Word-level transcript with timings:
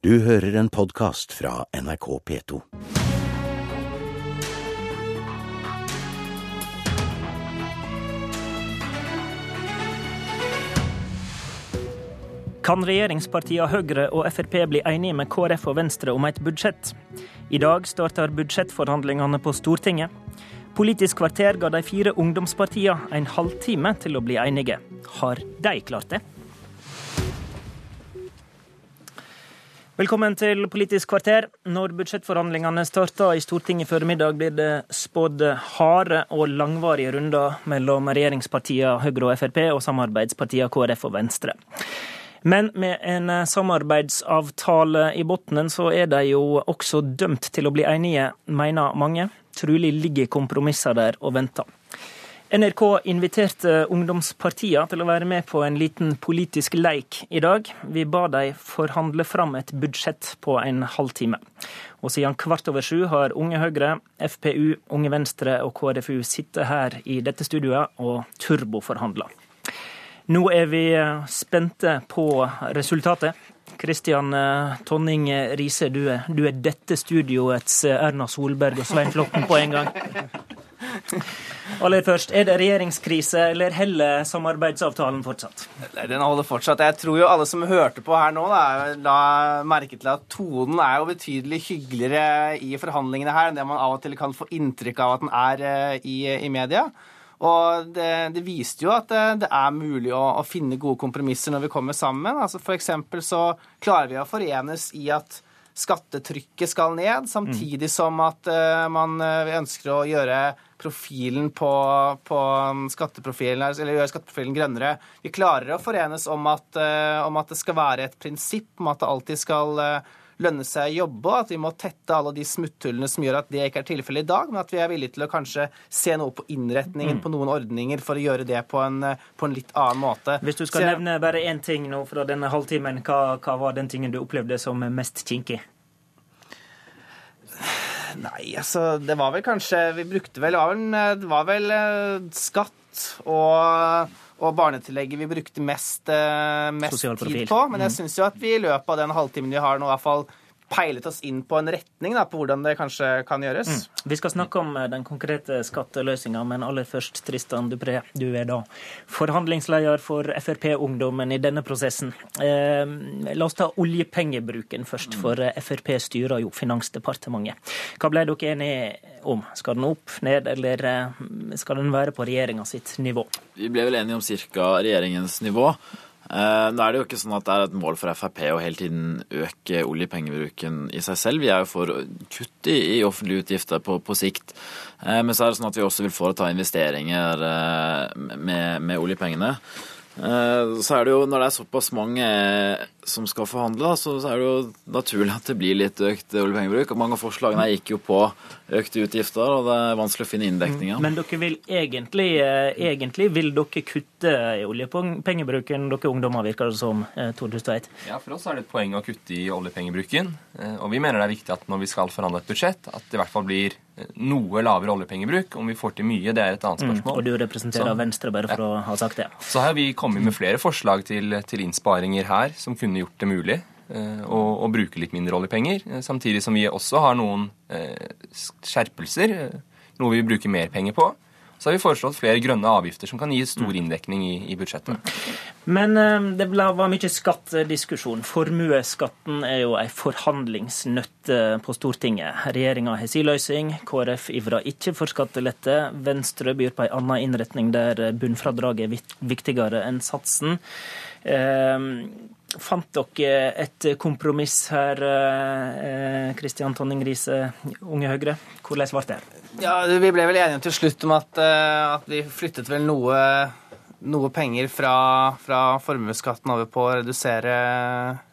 Du 0.00 0.14
hører 0.24 0.54
en 0.56 0.70
podkast 0.72 1.34
fra 1.36 1.66
NRK 1.76 2.06
P2. 2.24 2.58
Kan 12.64 12.86
regjeringspartiene 12.88 13.68
Høyre 13.68 14.06
og 14.08 14.24
Frp 14.32 14.56
bli 14.72 14.80
enige 14.88 15.18
med 15.20 15.28
KrF 15.28 15.68
og 15.68 15.76
Venstre 15.82 16.16
om 16.16 16.24
et 16.24 16.40
budsjett? 16.40 16.94
I 17.52 17.60
dag 17.60 17.84
starter 17.84 18.32
budsjettforhandlingene 18.32 19.36
på 19.44 19.52
Stortinget. 19.52 20.08
Politisk 20.80 21.20
kvarter 21.20 21.60
ga 21.60 21.68
de 21.76 21.84
fire 21.84 22.16
ungdomspartiene 22.16 23.12
en 23.12 23.28
halvtime 23.36 23.98
til 24.00 24.16
å 24.16 24.24
bli 24.24 24.40
enige. 24.40 24.80
Har 25.20 25.44
de 25.60 25.80
klart 25.84 26.16
det? 26.16 26.24
Velkommen 30.00 30.32
til 30.32 30.62
Politisk 30.72 31.10
kvarter. 31.12 31.50
Når 31.68 31.92
budsjettforhandlingene 31.98 32.86
starter 32.88 33.34
i 33.36 33.42
Stortinget 33.44 33.90
før 33.90 34.06
middag, 34.08 34.38
blir 34.40 34.54
det 34.56 34.68
spådd 34.96 35.42
harde 35.74 36.22
og 36.32 36.54
langvarige 36.56 37.10
runder 37.18 37.58
mellom 37.68 38.08
regjeringspartiene 38.08 38.94
Høyre 39.02 39.26
og 39.26 39.42
Frp 39.42 39.58
og 39.66 39.82
samarbeidspartiene 39.84 40.70
KrF 40.72 41.04
og 41.04 41.12
Venstre. 41.18 41.52
Men 42.48 42.70
med 42.80 43.04
en 43.04 43.28
samarbeidsavtale 43.44 45.10
i 45.20 45.26
bunnen, 45.28 45.68
så 45.68 45.90
er 45.92 46.08
de 46.08 46.22
jo 46.30 46.62
også 46.64 47.02
dømt 47.04 47.50
til 47.52 47.68
å 47.68 47.74
bli 47.76 47.84
enige, 47.84 48.30
mener 48.48 48.96
mange. 48.96 49.28
Trolig 49.52 49.92
ligger 49.98 50.32
kompromisser 50.32 50.96
der 50.96 51.20
og 51.20 51.36
venter. 51.36 51.68
NRK 52.50 53.04
inviterte 53.06 53.72
ungdomspartiene 53.94 54.88
til 54.90 55.04
å 55.04 55.06
være 55.06 55.26
med 55.30 55.44
på 55.46 55.60
en 55.62 55.76
liten 55.78 56.16
politisk 56.18 56.74
leik 56.74 57.20
i 57.30 57.38
dag. 57.38 57.68
Vi 57.94 58.02
ba 58.02 58.24
de 58.26 58.48
forhandle 58.58 59.22
fram 59.22 59.54
et 59.54 59.70
budsjett 59.70 60.32
på 60.42 60.56
en 60.58 60.82
halvtime. 60.82 61.38
Og 62.02 62.10
siden 62.10 62.34
kvart 62.34 62.66
over 62.72 62.82
sju 62.82 63.04
har 63.12 63.36
Unge 63.38 63.60
Høyre, 63.62 63.92
FPU, 64.18 64.80
Unge 64.90 65.12
Venstre 65.14 65.60
og 65.62 65.76
KrFU 65.78 66.24
sittet 66.26 66.66
her 66.66 66.98
i 67.04 67.20
dette 67.22 67.46
studioet 67.46 67.94
og 68.02 68.26
turboforhandla. 68.42 69.30
Nå 70.34 70.42
er 70.50 70.66
vi 70.74 70.84
spente 71.30 72.00
på 72.10 72.26
resultatet. 72.74 73.38
Kristian 73.78 74.34
Tonning 74.90 75.30
Riise, 75.54 75.86
du 75.94 76.02
du 76.26 76.48
er 76.50 76.58
dette 76.58 76.98
studioets 76.98 77.84
Erna 77.94 78.26
Solberg 78.26 78.82
og 78.82 78.90
Svein 78.90 79.14
Flåtten 79.14 79.46
på 79.46 79.62
en 79.62 79.78
gang. 79.78 79.94
Aller 81.84 82.02
først, 82.04 82.32
er 82.34 82.46
det 82.48 82.56
regjeringskrise, 82.60 83.44
eller 83.52 83.74
heller 83.74 84.24
samarbeidsavtalen 84.28 85.22
fortsatt? 85.24 85.66
Den 85.94 86.22
holder 86.24 86.46
fortsatt. 86.46 86.82
Jeg 86.84 86.98
tror 87.00 87.20
jo 87.20 87.28
alle 87.30 87.46
som 87.48 87.62
hørte 87.68 88.02
på 88.04 88.16
her 88.16 88.34
nå, 88.34 88.46
da, 88.50 88.62
la 89.00 89.20
merke 89.68 89.98
til 89.98 90.10
at 90.12 90.26
tonen 90.32 90.80
er 90.82 90.98
jo 90.98 91.08
betydelig 91.12 91.62
hyggeligere 91.68 92.58
i 92.66 92.74
forhandlingene 92.80 93.34
her 93.36 93.50
enn 93.50 93.60
det 93.60 93.66
man 93.68 93.80
av 93.80 93.96
og 93.96 94.04
til 94.04 94.18
kan 94.18 94.34
få 94.36 94.48
inntrykk 94.56 95.02
av 95.04 95.16
at 95.16 95.24
den 95.24 95.32
er 95.44 95.64
i, 96.02 96.18
i 96.36 96.52
media. 96.52 96.88
Og 97.40 97.92
det, 97.94 98.34
det, 98.34 98.42
viste 98.44 98.84
jo 98.84 98.90
at 98.92 99.08
det, 99.08 99.22
det 99.46 99.48
er 99.56 99.70
mulig 99.72 100.12
å, 100.12 100.24
å, 100.36 100.42
finne 100.44 100.76
gode 100.80 101.00
kompromisser 101.00 101.54
når 101.54 101.64
vi 101.64 101.72
kommer 101.72 101.96
sammen. 101.96 102.36
Altså 102.36 102.60
eksempel 102.74 103.22
så 103.24 103.54
klarer 103.80 104.10
vi 104.10 104.18
å 104.20 104.28
forenes 104.28 104.90
i 104.98 105.06
at 105.14 105.40
skattetrykket 105.80 106.68
skal 106.68 106.92
ned, 106.98 107.30
samtidig 107.30 107.88
som 107.88 108.18
at 108.20 108.50
uh, 108.50 108.84
man 108.92 109.22
ønsker 109.22 109.94
å 109.94 110.02
gjøre 110.04 110.40
profilen 110.80 111.50
på, 111.56 111.72
på 112.26 112.40
skatteprofilen, 112.94 113.66
eller 113.70 113.98
gjøre 113.98 114.12
skatteprofilen 114.14 114.56
grønnere. 114.56 114.94
Vi 115.24 115.32
klarer 115.34 115.76
å 115.76 115.82
forenes 115.82 116.26
om 116.30 116.48
at, 116.50 116.68
uh, 116.78 117.26
om 117.26 117.38
at 117.40 117.52
det 117.52 117.60
skal 117.60 117.78
være 117.78 118.08
et 118.08 118.18
prinsipp 118.20 118.80
om 118.80 118.90
at 118.92 119.02
det 119.02 119.12
alltid 119.12 119.44
skal 119.44 119.78
lønne 120.40 120.64
seg 120.64 120.88
å 120.88 120.96
jobbe, 121.02 121.28
og 121.28 121.38
at 121.44 121.52
vi 121.52 121.58
må 121.60 121.72
tette 121.78 122.16
alle 122.16 122.32
de 122.36 122.44
smutthullene 122.46 123.08
som 123.10 123.24
gjør 123.24 123.40
at 123.42 123.50
det 123.52 123.66
ikke 123.68 123.82
er 123.82 123.88
tilfellet 123.90 124.24
i 124.24 124.30
dag, 124.30 124.52
men 124.52 124.62
at 124.62 124.72
vi 124.72 124.80
er 124.80 124.90
villige 124.90 125.16
til 125.16 125.26
å 125.26 125.30
kanskje 125.30 125.68
se 125.92 126.16
noe 126.20 126.34
på 126.36 126.46
innretningen 126.54 127.18
mm. 127.18 127.24
på 127.24 127.32
noen 127.34 127.52
ordninger 127.52 128.04
for 128.04 128.18
å 128.18 128.24
gjøre 128.24 128.46
det 128.48 128.62
på 128.70 128.80
en, 128.82 129.02
på 129.36 129.48
en 129.48 129.56
litt 129.56 129.74
annen 129.76 130.00
måte. 130.00 130.38
Hvis 130.46 130.62
du 130.62 130.64
skal 130.64 130.86
Så, 130.86 130.92
nevne 130.94 131.18
bare 131.22 131.44
én 131.50 131.60
ting 131.64 131.90
nå 131.92 132.02
fra 132.08 132.24
denne 132.28 132.50
halvtimen, 132.52 133.02
hva, 133.06 133.36
hva 133.42 133.58
var 133.60 133.76
den 133.76 133.90
tingen 133.92 134.14
du 134.14 134.20
opplevde 134.22 134.58
som 134.60 134.80
mest 134.80 135.26
kinkig? 135.28 135.60
Nei, 138.18 138.54
altså 138.58 138.98
Det 139.02 139.16
var 139.18 139.30
vel 139.34 139.44
kanskje 139.46 139.84
Vi 139.98 140.08
brukte 140.10 140.42
vel 140.42 140.58
Det 141.20 141.30
var 141.30 141.46
vel 141.48 141.70
skatt 142.34 143.06
og 143.28 144.18
og 144.40 144.54
barnetillegget 144.56 145.20
vi 145.20 145.26
brukte 145.28 145.60
mest, 145.60 146.08
mest 146.72 147.02
tid 147.04 147.42
på. 147.44 147.58
Men 147.68 147.82
jeg 147.84 147.92
syns 147.92 148.14
jo 148.16 148.24
at 148.24 148.38
vi 148.40 148.54
i 148.56 148.62
løpet 148.62 148.88
av 148.88 148.96
den 149.02 149.12
halvtimen 149.12 149.52
vi 149.52 149.60
har 149.60 149.76
nå, 149.76 149.84
i 149.84 149.92
hvert 149.92 150.00
fall 150.00 150.24
peilet 150.70 151.06
oss 151.06 151.20
inn 151.26 151.42
på 151.42 151.58
en 151.58 151.68
retning 151.72 152.14
da, 152.14 152.24
på 152.30 152.38
hvordan 152.40 152.62
det 152.62 152.76
kanskje 152.78 153.08
kan 153.28 153.42
gjøres. 153.42 153.68
Mm. 153.68 154.04
Vi 154.12 154.18
skal 154.20 154.34
snakke 154.34 154.60
om 154.62 154.76
den 154.92 155.04
konkrete 155.06 155.60
skatteløsninga, 155.66 156.44
men 156.46 156.64
aller 156.66 156.86
først, 156.88 157.22
Tristan 157.26 157.70
Dupré, 157.72 158.00
du 158.14 158.28
er 158.38 158.46
da 158.48 158.60
forhandlingsleder 159.10 160.00
for 160.02 160.30
Frp-ungdommen 160.40 161.34
i 161.34 161.40
denne 161.42 161.64
prosessen. 161.66 162.12
Eh, 162.42 162.84
la 163.34 163.48
oss 163.48 163.58
ta 163.58 163.70
oljepengebruken 163.82 164.86
først, 164.88 165.16
for 165.20 165.42
Frp 165.60 165.96
styrer 166.00 166.44
jo 166.44 166.52
Finansdepartementet. 166.54 167.74
Hva 168.00 168.12
ble 168.12 168.24
dere 168.28 168.52
enige 168.54 169.16
om? 169.28 169.42
Skal 169.58 169.78
den 169.78 169.88
opp, 169.90 170.20
ned, 170.24 170.46
eller 170.50 170.84
skal 171.58 171.80
den 171.80 171.90
være 171.94 172.14
på 172.16 172.26
regjeringa 172.28 172.64
sitt 172.68 172.94
nivå? 173.02 173.26
Vi 173.58 173.68
ble 173.72 173.88
vel 173.88 173.98
enige 174.00 174.20
om 174.20 174.22
ca. 174.54 174.70
regjeringens 174.80 175.40
nivå. 175.44 175.72
Eh, 176.30 176.68
nå 176.70 176.82
er 176.84 176.92
det 176.92 177.00
jo 177.00 177.06
ikke 177.08 177.18
sånn 177.18 177.34
at 177.34 177.46
det 177.46 177.54
er 177.54 177.64
et 177.66 177.76
mål 177.82 177.96
for 177.98 178.14
Frp 178.14 178.42
å 178.52 178.60
hele 178.62 178.78
tiden 178.78 179.06
øke 179.34 179.82
oljepengebruken 179.82 180.84
i 180.94 181.02
seg 181.02 181.18
selv. 181.18 181.42
Vi 181.42 181.50
er 181.50 181.64
jo 181.64 181.70
for 181.70 181.90
kutt 182.30 182.70
i, 182.70 183.02
offentlige 183.06 183.44
utgifter 183.44 183.82
på, 183.82 183.98
på, 184.04 184.16
sikt. 184.18 184.54
Eh, 185.02 185.22
men 185.26 185.34
så 185.34 185.46
er 185.46 185.50
det 185.50 185.60
sånn 185.60 185.70
at 185.72 185.80
vi 185.80 185.86
også 185.86 186.06
vil 186.06 186.14
foreta 186.14 186.50
investeringer 186.52 187.42
eh, 187.48 188.36
med, 188.36 188.86
med 188.86 189.02
oljepengene. 189.02 189.56
Så 190.20 190.96
er 190.96 191.06
det 191.06 191.12
jo, 191.14 191.20
Når 191.24 191.40
det 191.40 191.46
er 191.46 191.54
såpass 191.54 191.90
mange 191.96 192.26
som 193.08 193.26
skal 193.28 193.46
forhandle, 193.48 193.94
så 193.98 194.16
er 194.28 194.40
det 194.40 194.46
jo 194.46 194.56
naturlig 194.92 195.32
at 195.34 195.48
det 195.48 195.56
blir 195.58 195.78
litt 195.78 196.00
økt 196.04 196.36
oljepengebruk. 196.36 196.92
Mange 196.98 197.16
av 197.16 197.22
forslagene 197.22 197.66
gikk 197.72 197.94
jo 197.94 197.98
på 198.04 198.20
økte 198.80 199.04
utgifter, 199.04 199.50
og 199.50 199.66
det 199.66 199.76
er 199.76 199.98
vanskelig 199.98 200.26
å 200.26 200.30
finne 200.30 200.48
inndekninger. 200.50 201.00
Men 201.02 201.16
dere 201.18 201.40
vil 201.42 201.56
egentlig, 201.66 202.28
eh, 202.38 202.70
egentlig 202.92 203.30
vil 203.34 203.50
dere 203.56 203.82
kutte 203.82 204.34
i 204.60 204.64
oljepengebruken, 204.68 205.88
dere 205.90 206.12
ungdommer, 206.12 206.46
virker 206.46 206.70
det 206.70 206.78
som, 206.78 207.06
2001? 207.16 207.88
Eh, 207.88 208.08
ja, 208.12 208.18
for 208.18 208.34
oss 208.34 208.46
er 208.46 208.60
det 208.60 208.66
et 208.66 208.72
poeng 208.72 208.94
å 208.94 209.04
kutte 209.04 209.34
i 209.34 209.48
oljepengebruken. 209.50 210.32
Eh, 210.58 210.76
og 210.76 210.90
vi 210.90 210.98
mener 210.98 211.18
det 211.18 211.28
er 211.28 211.36
viktig 211.36 211.52
at 211.56 211.68
når 211.68 211.80
vi 211.80 211.90
skal 211.90 212.08
forhandle 212.08 212.42
et 212.42 212.46
budsjett, 212.46 212.88
at 212.92 213.02
det 213.10 213.18
i 213.18 213.22
hvert 213.22 213.32
fall 213.32 213.44
blir 213.48 213.74
noe 214.20 214.62
lavere 214.64 214.94
oljepengebruk. 214.94 215.56
Om 215.60 215.70
vi 215.72 215.76
får 215.78 215.96
til 215.98 216.08
mye, 216.08 216.34
det 216.36 216.42
er 216.42 216.56
et 216.56 216.66
annet 216.66 216.84
mm, 216.84 216.90
spørsmål. 216.90 217.12
Mm, 217.12 217.18
og 217.18 217.26
du 217.26 217.42
representerer 217.44 217.90
så, 217.92 217.98
Venstre, 217.98 218.32
bare 218.34 218.50
for 218.52 218.64
ja. 218.64 218.68
å 218.68 218.82
ha 218.88 218.96
sagt 219.00 219.20
det. 219.22 219.28
Så 219.44 219.64
har 219.64 219.76
vi 219.78 219.90
kommet 219.98 220.24
med 220.26 220.36
flere 220.36 220.60
forslag 220.62 221.04
til, 221.08 221.36
til 221.50 221.64
innsparinger 221.66 222.28
her 222.30 222.56
som 222.58 222.78
kunne 222.78 223.02
gjort 223.02 223.16
det 223.20 223.30
mulig 223.30 223.58
eh, 223.58 224.22
å, 224.26 224.42
å, 224.64 224.70
bruke 224.72 225.02
litt 225.02 225.16
mindre 225.16 225.38
oljepenger. 225.40 225.86
Eh, 225.86 226.04
samtidig 226.06 226.44
som 226.44 226.56
vi 226.58 226.66
også 226.70 227.02
har 227.06 227.18
noen 227.20 227.48
eh, 227.72 228.14
skjerpelser, 228.66 229.36
noe 230.00 230.16
vi 230.16 230.24
bruker 230.26 230.52
mer 230.52 230.72
penger 230.72 230.96
på. 230.96 231.10
Så 231.60 231.68
har 231.68 231.76
vi 231.76 231.82
foreslått 231.82 232.16
flere 232.16 232.40
grønne 232.40 232.70
avgifter 232.72 233.10
som 233.10 233.20
kan 233.20 233.32
gi 233.34 233.42
stor 233.44 233.76
inndekning 233.76 234.22
i, 234.24 234.34
i 234.48 234.56
budsjettet. 234.56 235.12
Men 235.68 235.92
det 236.38 236.46
var 236.56 236.88
mye 236.88 237.10
skattediskusjon. 237.12 238.22
Formuesskatten 238.24 239.44
er 239.44 239.60
jo 239.66 239.74
en 239.76 239.92
forhandlingsnøtt 239.92 241.32
på 241.60 241.76
Stortinget. 241.76 242.48
Regjeringa 242.56 242.96
har 242.96 243.12
sin 243.12 243.28
løsning. 243.28 243.74
KrF 243.84 244.30
ivrer 244.40 244.64
ikke 244.72 244.96
for 244.96 245.12
skattelette. 245.12 245.76
Venstre 246.00 246.56
byr 246.56 246.72
på 246.72 246.88
en 246.88 246.96
annen 246.96 247.28
innretning 247.28 247.68
der 247.76 248.06
bunnfradraget 248.16 248.88
er 248.88 249.14
viktigere 249.20 249.84
enn 249.84 250.00
satsen. 250.00 250.56
Fant 252.58 252.86
dere 252.90 253.52
et 253.62 253.86
kompromiss 254.00 254.72
her, 254.74 254.98
Kristian 256.38 256.72
eh, 256.72 256.76
Tonning 256.76 257.04
Riise, 257.06 257.36
Unge 257.86 258.10
Høyre? 258.10 258.34
Hvordan 258.66 258.90
ble 258.96 259.04
det? 259.12 259.18
Ja, 259.62 259.74
Vi 259.86 260.10
ble 260.10 260.26
vel 260.26 260.38
enige 260.40 260.62
til 260.66 260.74
slutt 260.74 261.06
om 261.06 261.14
at, 261.14 261.38
eh, 261.38 261.94
at 261.94 262.08
vi 262.10 262.22
flyttet 262.26 262.70
vel 262.70 262.82
noe, 262.88 263.20
noe 264.02 264.30
penger 264.34 264.70
fra, 264.72 264.94
fra 265.38 265.60
formuesskatten 265.84 266.50
over 266.50 266.66
på 266.66 266.88
å 266.88 266.96
redusere 267.00 267.54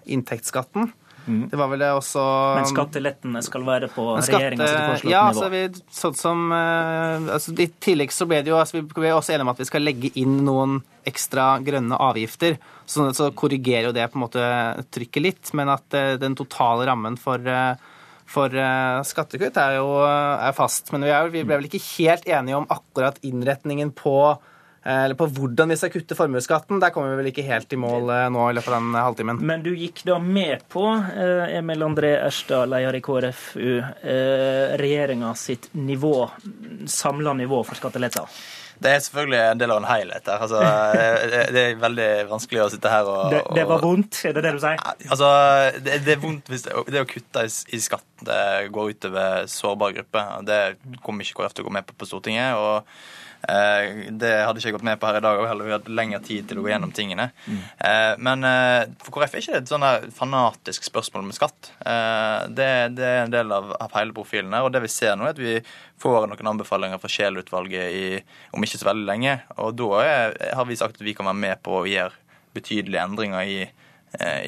inntektsskatten. 0.10 0.90
Mm. 1.28 1.50
Det 1.52 1.58
var 1.60 1.68
vel 1.68 1.82
det 1.84 1.90
også 1.92 2.22
Men 2.56 2.68
skattelettene 2.70 3.42
skal 3.44 3.66
være 3.68 3.90
på 3.92 4.06
skatte, 4.16 4.38
regjeringas 4.38 4.72
foreslåtte 4.72 5.12
ja, 5.12 5.24
nivå? 5.28 5.42
Altså 5.44 5.50
vi, 5.52 5.90
sånn 6.00 6.16
som, 6.16 6.46
uh, 6.56 7.34
altså 7.36 7.56
I 7.60 7.68
tillegg 7.84 8.16
så 8.16 8.28
ble 8.30 8.40
det 8.46 8.54
jo 8.54 8.60
altså 8.62 8.80
Vi 8.80 8.86
ble 8.88 9.12
også 9.12 9.36
enige 9.36 9.48
om 9.48 9.52
at 9.52 9.60
vi 9.60 9.68
skal 9.68 9.84
legge 9.84 10.14
inn 10.22 10.40
noen 10.48 10.80
ekstra 11.08 11.54
grønne 11.64 11.96
avgifter. 12.04 12.58
Sånn 12.88 13.14
så 13.16 13.30
korrigerer 13.36 13.90
jo 13.90 13.94
det 13.96 14.10
på 14.12 14.20
en 14.20 14.24
måte 14.26 14.48
trykket 14.92 15.24
litt, 15.24 15.52
men 15.56 15.72
at 15.72 15.96
uh, 15.96 16.16
den 16.20 16.36
totale 16.36 16.88
rammen 16.90 17.16
for 17.20 17.44
uh, 17.44 17.76
for 18.28 18.52
skattekutt 19.08 19.56
er 19.56 19.78
jo 19.78 19.88
er 20.04 20.52
fast. 20.52 20.90
Men 20.92 21.06
vi, 21.06 21.14
er, 21.16 21.30
vi 21.32 21.46
ble 21.48 21.62
vel 21.62 21.70
ikke 21.70 21.80
helt 21.94 22.26
enige 22.28 22.58
om 22.60 22.66
akkurat 22.76 23.22
innretningen 23.24 23.94
på 23.96 24.18
eller 24.88 25.18
på 25.20 25.28
hvordan 25.36 25.74
vi 25.74 25.78
skal 25.80 25.92
kutte 25.92 26.16
formuesskatten. 26.16 26.82
Der 26.84 26.94
kommer 26.96 27.12
vi 27.12 27.22
vel 27.22 27.32
ikke 27.34 27.48
helt 27.48 27.74
i 27.76 27.80
mål 27.80 28.12
nå 28.32 28.46
i 28.50 28.54
løpet 28.56 28.72
av 28.72 28.84
den 28.86 28.96
halvtimen. 28.96 29.42
Men 29.50 29.66
du 29.66 29.74
gikk 29.76 30.04
da 30.08 30.20
med 30.24 30.64
på, 30.72 30.86
Emil 31.52 31.84
André 31.84 32.14
Erstad, 32.22 32.72
leder 32.72 32.96
i 32.96 33.02
KrFU, 33.04 33.82
regjeringa 34.80 35.34
sitt 35.36 35.70
nivå, 35.76 36.16
samla 36.88 37.36
nivå 37.42 37.64
for 37.68 37.80
skatteletter? 37.80 38.40
Det 38.78 38.92
er 38.94 39.00
selvfølgelig 39.02 39.40
en 39.42 39.62
del 39.62 39.72
av 39.74 39.80
en 39.82 39.88
helhet 39.90 40.28
her. 40.30 40.44
Altså, 40.46 40.60
det 41.54 41.62
er 41.64 41.80
veldig 41.82 42.10
vanskelig 42.30 42.62
å 42.62 42.70
sitte 42.74 42.92
her 42.94 43.10
og, 43.10 43.22
Det, 43.34 43.42
det 43.58 43.66
var 43.70 43.82
vondt, 43.82 44.20
er 44.30 44.36
det 44.38 44.44
det 44.46 44.54
du 44.54 44.60
sier? 44.62 44.82
Altså, 45.10 45.30
det, 45.82 46.02
det 46.06 46.14
er 46.14 46.22
vondt 46.22 46.52
hvis 46.54 46.68
det, 46.68 46.76
det 46.94 47.02
å 47.02 47.10
kutte 47.10 47.48
i, 47.48 47.54
i 47.74 47.82
skatt 47.82 48.26
det 48.28 48.42
går 48.76 48.94
utover 48.94 49.48
sårbare 49.52 49.98
grupper. 49.98 50.36
Det 50.46 50.62
kommer 51.06 51.26
ikke 51.26 51.42
KrF 51.42 51.58
til 51.58 51.66
å 51.66 51.72
gå 51.72 51.78
med 51.80 51.90
på 51.90 51.98
på 51.98 52.10
Stortinget. 52.10 52.58
og 52.58 52.86
Eh, 52.86 53.27
det 53.48 54.32
hadde 54.44 54.60
ikke 54.60 54.72
jeg 54.72 54.76
gått 54.76 54.86
med 54.88 55.00
på 55.00 55.08
her 55.08 55.20
i 55.20 55.24
dag, 55.24 55.40
og 55.40 55.48
heller 55.48 55.68
vi 55.68 55.74
hatt 55.76 55.90
lengre 55.94 56.20
tid 56.26 56.48
til 56.50 56.60
å 56.60 56.64
gå 56.66 56.72
gjennom 56.72 56.92
tingene. 56.96 57.30
Mm. 57.46 57.62
Men 58.26 58.48
eh, 58.48 58.90
for 59.04 59.14
KrF 59.16 59.36
er 59.36 59.44
ikke 59.44 59.54
det 59.54 59.62
et 59.62 59.72
sånn 59.72 59.86
fanatisk 60.18 60.88
spørsmål 60.88 61.28
med 61.28 61.38
skatt. 61.38 61.70
Det, 61.78 62.70
det, 62.98 63.06
er 63.06 63.22
en 63.24 63.34
del 63.34 63.54
av, 63.54 63.72
av 63.78 63.96
hele 63.96 64.16
profilen 64.16 64.56
her. 64.56 64.66
Og 64.68 64.74
det 64.74 64.82
vi 64.84 64.92
ser 64.92 65.16
nå, 65.16 65.28
er 65.28 65.36
at 65.36 65.42
vi 65.42 65.56
får 66.02 66.28
noen 66.32 66.52
anbefalinger 66.54 67.02
fra 67.02 67.12
Scheel-utvalget 67.12 68.26
om 68.56 68.66
ikke 68.66 68.82
så 68.82 68.90
veldig 68.90 69.08
lenge. 69.08 69.38
Og 69.64 69.78
da 69.80 69.90
er, 70.04 70.38
har 70.58 70.68
vi 70.68 70.80
sagt 70.80 71.00
at 71.00 71.08
vi 71.08 71.16
kan 71.18 71.30
være 71.30 71.44
med 71.46 71.64
på 71.66 71.72
å 71.82 71.88
gjøre 71.88 72.16
betydelige 72.58 73.06
endringer 73.06 73.48
i, 73.48 73.58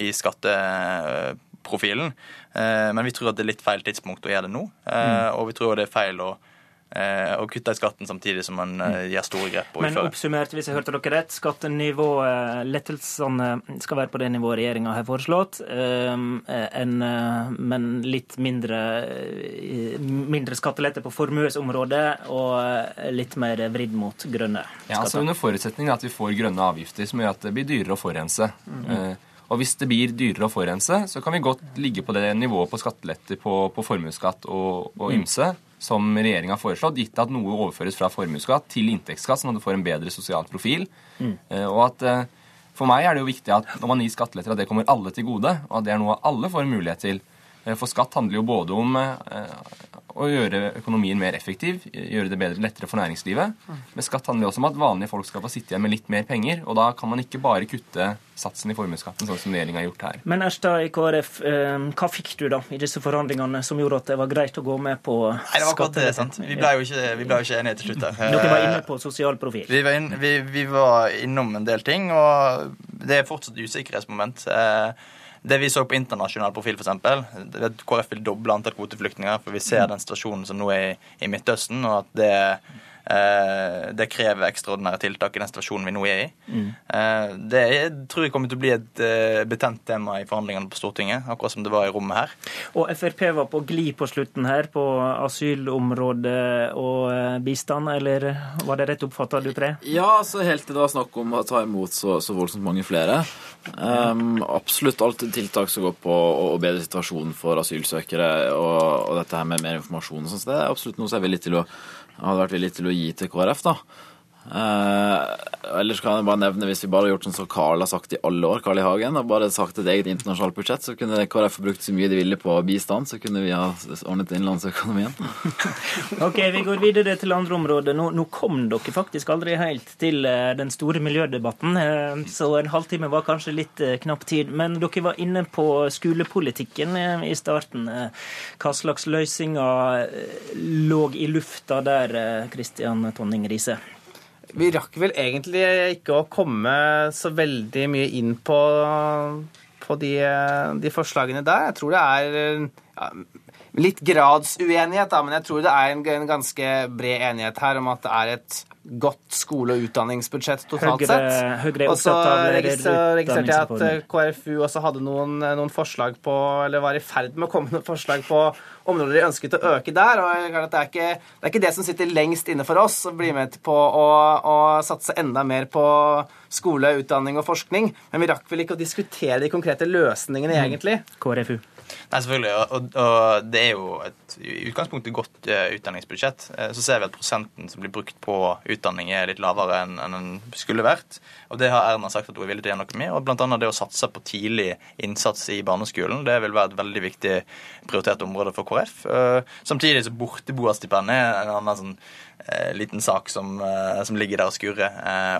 i 0.02 0.12
skatteprofilen. 0.18 2.10
Men 2.58 3.06
vi 3.06 3.14
tror 3.16 3.32
at 3.32 3.38
det 3.38 3.46
er 3.46 3.52
litt 3.54 3.64
feil 3.64 3.86
tidspunkt 3.86 4.26
å 4.26 4.34
gjøre 4.34 4.50
det 4.50 4.56
nå. 4.58 4.66
Mm. 4.90 5.38
Og 5.38 5.52
vi 5.52 5.60
tror 5.60 5.78
det 5.78 5.86
er 5.86 5.94
feil 5.94 6.18
å 6.26 6.34
Eh, 6.34 6.58
og 7.38 7.52
kutter 7.54 7.76
i 7.76 7.78
skatten 7.78 8.10
samtidig 8.10 8.42
som 8.46 8.58
man 8.58 8.80
eh, 8.82 9.12
gjør 9.14 9.26
store 9.28 9.50
grep. 9.54 9.76
Men 9.84 9.98
oppsummert, 10.02 10.56
hvis 10.58 10.70
jeg 10.70 10.78
hørte 10.78 10.96
dere 10.96 11.14
rett, 11.14 11.36
skattenivået, 11.36 12.66
lettelsene 12.66 13.50
skal 13.84 14.02
være 14.02 14.12
på 14.14 14.22
det 14.24 14.32
nivået 14.34 14.58
regjeringa 14.58 14.96
har 14.98 15.06
foreslått, 15.06 15.62
eh, 15.70 16.10
en, 16.10 16.96
men 17.60 17.88
litt 18.06 18.40
mindre, 18.42 18.82
mindre 20.02 20.58
skattelette 20.58 21.06
på 21.06 21.14
formuesområdet 21.14 22.06
og 22.34 23.14
litt 23.14 23.38
mer 23.42 23.62
vridd 23.70 23.94
mot 23.94 24.26
grønne 24.26 24.66
skatter. 24.66 24.90
Ja, 24.90 25.04
altså 25.04 25.22
Under 25.22 25.38
forutsetning 25.38 25.94
at 25.94 26.04
vi 26.04 26.14
får 26.14 26.34
grønne 26.42 26.70
avgifter 26.74 27.06
som 27.10 27.22
gjør 27.22 27.36
at 27.36 27.46
det 27.46 27.54
blir 27.54 27.70
dyrere 27.70 27.94
å 27.94 28.02
forurense. 28.02 28.50
Mm. 28.66 29.14
Og 29.50 29.62
hvis 29.62 29.78
det 29.82 29.88
blir 29.90 30.12
dyrere 30.14 30.50
å 30.50 30.54
forurense, 30.54 31.04
så 31.10 31.22
kan 31.22 31.34
vi 31.38 31.46
godt 31.46 31.80
ligge 31.82 32.02
på 32.06 32.14
det 32.18 32.28
nivået 32.38 32.70
på 32.70 32.82
skatteletter 32.82 33.38
på, 33.42 33.56
på 33.74 33.86
formuesskatt 33.86 34.50
og, 34.50 34.94
og 34.98 35.14
ymse. 35.14 35.54
Mm 35.54 35.66
som 35.80 36.12
regjeringa 36.18 36.54
har 36.54 36.62
foreslått, 36.62 37.00
gitt 37.00 37.20
at 37.22 37.32
noe 37.32 37.56
overføres 37.56 37.98
fra 37.98 38.12
formuesskatt 38.12 38.68
til 38.72 38.92
inntektsskatt, 38.92 39.42
sånn 39.42 39.54
at 39.54 39.62
du 39.62 39.64
får 39.64 39.78
en 39.78 39.86
bedre 39.86 40.12
sosial 40.14 40.48
profil. 40.50 40.86
Mm. 41.18 41.38
Eh, 41.50 41.66
og 41.66 41.86
at 41.88 42.06
eh, 42.06 42.28
For 42.80 42.88
meg 42.88 43.04
er 43.04 43.16
det 43.16 43.24
jo 43.26 43.28
viktig 43.28 43.52
at 43.52 43.74
når 43.82 43.90
man 43.92 44.02
gir 44.04 44.12
skatteletter, 44.14 44.54
at 44.54 44.60
det 44.62 44.68
kommer 44.70 44.88
alle 44.88 45.12
til 45.12 45.26
gode, 45.28 45.52
og 45.68 45.74
at 45.80 45.88
det 45.88 45.92
er 45.92 46.00
noe 46.00 46.20
alle 46.24 46.52
får 46.52 46.68
mulighet 46.68 47.02
til. 47.04 47.18
Eh, 47.66 47.76
for 47.76 47.92
skatt 47.92 48.16
handler 48.16 48.40
jo 48.40 48.46
både 48.48 48.76
om 48.76 49.00
å 50.20 50.28
gjøre 50.30 50.62
økonomien 50.82 51.20
mer 51.20 51.38
effektiv, 51.38 51.86
gjøre 51.94 52.32
det 52.32 52.40
bedre, 52.40 52.64
lettere 52.64 52.90
for 52.90 53.00
næringslivet. 53.00 53.54
Men 53.96 54.06
skatt 54.06 54.28
handler 54.30 54.50
også 54.50 54.62
om 54.62 54.68
at 54.70 54.80
vanlige 54.80 55.12
folk 55.12 55.28
skal 55.28 55.44
få 55.44 55.52
sitte 55.52 55.74
igjen 55.74 55.84
med 55.86 55.94
litt 55.94 56.10
mer 56.12 56.26
penger. 56.28 56.64
Og 56.68 56.76
da 56.80 56.90
kan 56.98 57.12
man 57.12 57.22
ikke 57.24 57.42
bare 57.44 57.68
kutte 57.70 58.12
satsen 58.40 58.72
i 58.72 58.76
formuesskatten, 58.78 59.28
sånn 59.28 59.40
som 59.40 59.56
regjeringa 59.56 59.82
har 59.82 59.88
gjort 59.90 60.06
her. 60.08 60.20
Men 60.32 60.44
Erstad 60.46 60.86
i 60.86 60.92
KrF, 60.96 61.32
eh, 61.48 61.88
hva 62.00 62.10
fikk 62.12 62.34
du 62.40 62.48
da 62.52 62.62
i 62.72 62.80
disse 62.82 63.02
forhandlingene 63.04 63.62
som 63.66 63.80
gjorde 63.82 64.00
at 64.04 64.12
det 64.14 64.20
var 64.22 64.32
greit 64.32 64.60
å 64.60 64.64
gå 64.66 64.78
med 64.80 65.02
på 65.04 65.18
Nei, 65.34 65.60
det 65.60 65.66
var 65.68 65.76
akkurat 65.76 66.00
det, 66.00 66.10
sant. 66.16 66.40
Vi 66.40 66.58
ble 66.60 66.74
jo 66.78 66.86
ikke, 66.88 67.06
vi 67.20 67.28
ble 67.28 67.40
jo 67.40 67.48
ikke 67.48 67.62
enige 67.64 67.80
til 67.82 67.92
slutt 67.92 68.08
her. 68.10 68.34
Dere 68.36 68.52
var 68.54 68.66
inne 68.68 68.82
på 68.88 69.00
sosial 69.02 69.40
profil? 69.42 69.68
Vi 69.70 69.84
var, 69.86 70.00
inn, 70.00 70.12
vi, 70.22 70.34
vi 70.56 70.66
var 70.72 71.16
innom 71.20 71.56
en 71.60 71.68
del 71.68 71.84
ting, 71.86 72.12
og 72.16 72.76
det 73.04 73.22
er 73.22 73.28
fortsatt 73.28 73.60
usikkerhetsmoment. 73.60 74.48
Eh, 74.52 75.08
det 75.42 75.58
vi 75.62 75.70
så 75.72 75.86
på 75.88 75.96
internasjonal 75.96 76.54
profil, 76.56 76.76
f.eks. 76.80 77.80
KrF 77.88 78.12
vil 78.12 78.24
doble 78.26 78.54
antall 78.54 78.76
kvoteflyktninger. 78.76 79.40
For 79.44 79.56
vi 79.56 79.64
ser 79.64 79.88
den 79.88 80.02
situasjonen 80.02 80.46
som 80.50 80.60
nå 80.60 80.70
er 80.76 80.98
i 81.24 81.30
Midtøsten, 81.32 81.84
og 81.88 82.02
at 82.02 82.14
det 82.20 82.34
det 83.10 84.06
krever 84.12 84.48
ekstraordinære 84.50 85.00
tiltak 85.02 85.36
i 85.36 85.42
den 85.42 85.50
situasjonen 85.50 85.88
vi 85.88 85.94
nå 85.96 86.04
er 86.06 86.20
i. 86.26 86.28
Mm. 86.50 86.68
Eh, 86.94 87.32
det 87.52 87.64
tror 88.12 88.26
jeg 88.26 88.34
kommer 88.34 88.52
til 88.52 88.60
å 88.60 88.64
bli 88.64 88.72
et 88.76 89.02
eh, 89.04 89.42
betent 89.50 89.82
tema 89.88 90.20
i 90.20 90.28
forhandlingene 90.30 90.70
på 90.70 90.80
Stortinget, 90.80 91.28
akkurat 91.30 91.54
som 91.54 91.66
det 91.66 91.74
var 91.74 91.88
i 91.88 91.94
rommet 91.94 92.20
her. 92.20 92.36
Og 92.78 92.92
Frp 93.00 93.24
var 93.40 93.50
på 93.52 93.64
glid 93.70 93.98
på 94.00 94.08
slutten 94.10 94.48
her, 94.50 94.70
på 94.74 94.84
asylområdet 95.26 96.76
og 96.80 97.44
bistand, 97.46 97.92
eller 97.96 98.30
var 98.68 98.80
det 98.80 98.90
rett 98.92 99.06
oppfatta, 99.08 99.42
du 99.44 99.52
tre? 99.58 99.76
Ja, 99.88 100.20
altså 100.20 100.44
helt 100.46 100.66
til 100.68 100.78
det 100.78 100.84
var 100.84 100.94
snakk 100.94 101.22
om 101.22 101.38
å 101.38 101.46
ta 101.48 101.64
imot 101.66 101.96
så, 101.96 102.20
så 102.24 102.36
voldsomt 102.38 102.66
mange 102.66 102.86
flere. 102.88 103.22
Um, 103.76 104.40
absolutt 104.46 105.02
alt 105.04 105.26
tiltak 105.34 105.70
som 105.70 105.84
går 105.86 105.98
på 106.02 106.14
å 106.14 106.58
bedre 106.62 106.82
situasjonen 106.84 107.34
for 107.38 107.60
asylsøkere 107.62 108.30
og, 108.56 109.10
og 109.10 109.18
dette 109.20 109.38
her 109.38 109.48
med 109.50 109.64
mer 109.66 109.80
informasjon. 109.82 110.30
Så 110.32 110.42
det 110.48 110.56
er 110.58 110.70
absolutt 110.70 111.02
noe 111.02 111.12
som 111.12 111.20
er 111.20 111.28
villig 111.28 111.44
til 111.46 111.60
å 111.60 111.66
hadde 112.20 112.42
vært 112.42 112.56
villig 112.56 112.72
til 112.76 112.89
å 112.89 112.89
gi 112.96 113.12
til 113.18 113.32
KrF, 113.32 113.64
da. 113.66 113.76
Eh, 114.50 115.80
ellers 115.80 116.00
kan 116.02 116.18
jeg 116.18 116.26
bare 116.26 116.42
nevne, 116.42 116.66
hvis 116.70 116.82
vi 116.82 116.90
bare 116.90 117.06
har 117.06 117.14
gjort 117.14 117.28
sånn 117.28 117.36
som 117.38 117.48
Carl 117.50 117.84
har 117.84 117.90
sagt 117.90 118.16
i 118.16 118.20
alle 118.26 118.50
år, 118.50 118.64
Carl 118.66 118.80
I. 118.82 118.86
Hagen, 118.86 119.18
og 119.20 119.28
bare 119.30 119.50
sagt 119.54 119.78
et 119.78 119.90
eget 119.92 120.10
internasjonalt 120.10 120.56
budsjett, 120.58 120.86
så 120.86 120.96
kunne 120.98 121.28
KrF 121.30 121.60
brukt 121.62 121.86
så 121.86 121.94
mye 121.94 122.10
de 122.10 122.18
ville 122.18 122.40
på 122.40 122.56
bistand, 122.66 123.10
så 123.12 123.20
kunne 123.22 123.44
vi 123.44 123.54
ha 123.54 123.68
ordnet 124.10 124.34
innenlandsøkonomien. 124.34 125.14
ok, 126.28 126.40
vi 126.56 126.64
går 126.66 126.82
videre 126.82 127.14
til 127.20 127.36
andre 127.36 127.58
områder. 127.60 127.98
Nå, 127.98 128.10
nå, 128.18 128.26
kom 128.34 128.64
dere 128.72 128.96
faktisk 128.96 129.30
aldri 129.34 129.58
helt 129.60 129.94
til 130.02 130.26
uh, 130.26 130.56
den 130.58 130.74
store 130.74 131.04
miljødebatten, 131.04 131.78
uh, 131.78 132.26
så 132.30 132.50
en 132.58 132.72
halvtime 132.74 133.12
var 133.14 133.28
kanskje 133.28 133.56
litt 133.60 133.86
uh, 133.86 133.94
knapp 134.02 134.26
tid. 134.30 134.50
Men 134.50 134.80
dere 134.82 135.06
var 135.12 135.22
inne 135.22 135.46
på 135.46 135.68
skolepolitikken 135.94 136.98
i 137.26 137.36
starten. 137.38 137.86
hva 138.60 138.72
slags 138.74 139.06
løsninger 139.08 140.10
lå 140.90 141.02
i 141.14 141.28
lufta 141.30 141.80
der, 141.86 142.16
Kristian 142.54 143.06
Tonning 143.16 143.48
Riise? 143.50 143.78
Vi 144.58 144.72
rakk 144.74 144.96
vel 144.98 145.14
egentlig 145.14 145.62
ikke 146.00 146.16
å 146.16 146.28
komme 146.32 146.74
så 147.14 147.30
veldig 147.36 147.86
mye 147.94 148.08
inn 148.18 148.34
på, 148.34 148.58
på 149.84 149.98
de, 150.02 150.14
de, 150.82 150.94
forslagene 150.94 151.44
der. 151.46 151.68
Jeg 151.70 151.78
tror 151.78 151.94
det 151.94 152.02
er 152.02 152.64
ja, 152.66 153.12
litt 153.80 154.02
gradsuenighet, 154.06 155.12
da, 155.12 155.22
men 155.26 155.38
jeg 155.40 155.48
tror 155.50 155.64
det 155.66 155.76
er 155.76 155.94
en, 155.94 156.04
en, 156.16 156.28
ganske 156.30 156.74
bred 157.00 157.30
enighet 157.32 157.64
her 157.64 157.80
om 157.80 157.90
at 157.94 158.04
det 158.06 158.18
er 158.20 158.34
et 158.38 158.66
godt 159.00 159.36
skole- 159.36 159.76
og 159.76 159.84
utdanningsbudsjett 159.86 160.64
totalt 160.70 161.04
Høyre, 161.04 161.08
sett. 161.10 161.62
Høyre 161.62 161.90
og 161.92 161.98
så 162.00 162.16
registrerte 162.56 163.52
jeg 163.52 163.54
at 163.60 163.84
eh, 163.86 164.02
KrFU 164.10 164.64
også 164.66 164.82
hadde 164.82 165.04
noen, 165.06 165.38
noen, 165.44 165.72
forslag 165.74 166.18
på, 166.24 166.36
eller 166.66 166.82
var 166.84 166.98
i 166.98 167.04
ferd 167.04 167.36
med 167.36 167.50
å 167.50 167.52
komme 167.52 167.74
noen 167.74 167.86
forslag 167.86 168.24
på 168.26 168.40
områder 168.90 169.20
de 169.20 169.26
ønsket 169.28 169.58
å 169.60 169.76
øke 169.76 169.94
der. 169.94 170.24
og 170.24 170.56
det 170.56 170.80
er, 170.80 170.88
ikke, 170.90 171.10
det 171.20 171.46
er 171.46 171.54
ikke 171.54 171.64
det 171.68 171.74
som 171.76 171.86
sitter 171.86 172.10
lengst 172.10 172.50
inne 172.50 172.66
for 172.66 172.82
oss, 172.82 173.04
å 173.10 173.14
bli 173.16 173.30
med 173.36 173.60
på 173.66 173.76
å, 173.76 174.08
å 174.40 174.58
satse 174.86 175.14
enda 175.20 175.44
mer 175.46 175.70
på 175.70 175.84
skole, 176.50 176.96
utdanning 177.04 177.38
og 177.38 177.46
forskning. 177.46 177.92
Men 178.14 178.24
vi 178.24 178.32
rakk 178.32 178.48
vel 178.50 178.66
ikke 178.66 178.80
å 178.80 178.80
diskutere 178.80 179.44
de 179.44 179.52
konkrete 179.54 179.86
løsningene, 179.90 180.56
mm. 180.56 180.64
egentlig. 180.66 181.02
KrFU. 181.22 181.60
Nei, 182.10 182.22
selvfølgelig. 182.22 182.52
Og, 182.54 182.88
og, 182.98 183.48
det 183.50 183.62
er 183.62 183.72
jo 183.74 183.98
et 184.06 184.36
i 184.40 184.70
utgangspunktet 184.70 185.14
godt 185.16 185.50
uh, 185.50 185.72
utdanningsbudsjett. 185.76 186.48
Uh, 186.54 186.70
så 186.76 186.84
ser 186.86 187.02
vi 187.02 187.08
at 187.10 187.16
prosenten 187.16 187.70
som 187.72 187.84
blir 187.84 187.94
brukt 187.94 188.18
på 188.24 188.36
utdanning, 188.70 189.12
er 189.14 189.30
litt 189.32 189.42
lavere 189.44 189.82
enn, 189.84 189.98
den 190.16 190.56
skulle 190.58 190.86
vært. 190.86 191.20
Og 191.50 191.62
det 191.62 191.72
har 191.74 191.90
Erna 191.90 192.12
sagt 192.14 192.30
at 192.30 192.38
hun 192.38 192.46
er 192.46 192.54
villig 192.54 192.66
til 192.66 192.72
å 192.72 192.76
gjøre 192.76 192.84
noe 192.84 193.02
med. 193.02 193.14
Og 193.16 193.34
annet 193.36 193.64
det 193.64 193.72
å 193.72 193.76
satse 193.76 194.10
på 194.14 194.24
tidlig 194.28 194.72
innsats 195.02 195.48
i 195.54 195.60
barneskolen. 195.66 196.24
Det 196.28 196.40
vil 196.46 196.56
være 196.56 196.74
et 196.74 196.80
veldig 196.80 197.06
viktig 197.06 197.36
prioritert 197.90 198.26
område 198.26 198.54
for 198.56 198.70
KrF. 198.70 198.96
Uh, 199.10 199.60
samtidig 199.68 200.06
så 200.06 200.16
borteboerstipendet 200.16 201.16
er 201.18 201.44
en 201.44 201.56
annen 201.60 201.80
sånn 201.84 202.02
liten 202.74 203.04
sak 203.04 203.28
som, 203.30 203.60
som, 204.08 204.16
ligger 204.18 204.40
der 204.40 204.50
og 204.50 204.56
skurrer. 204.56 204.94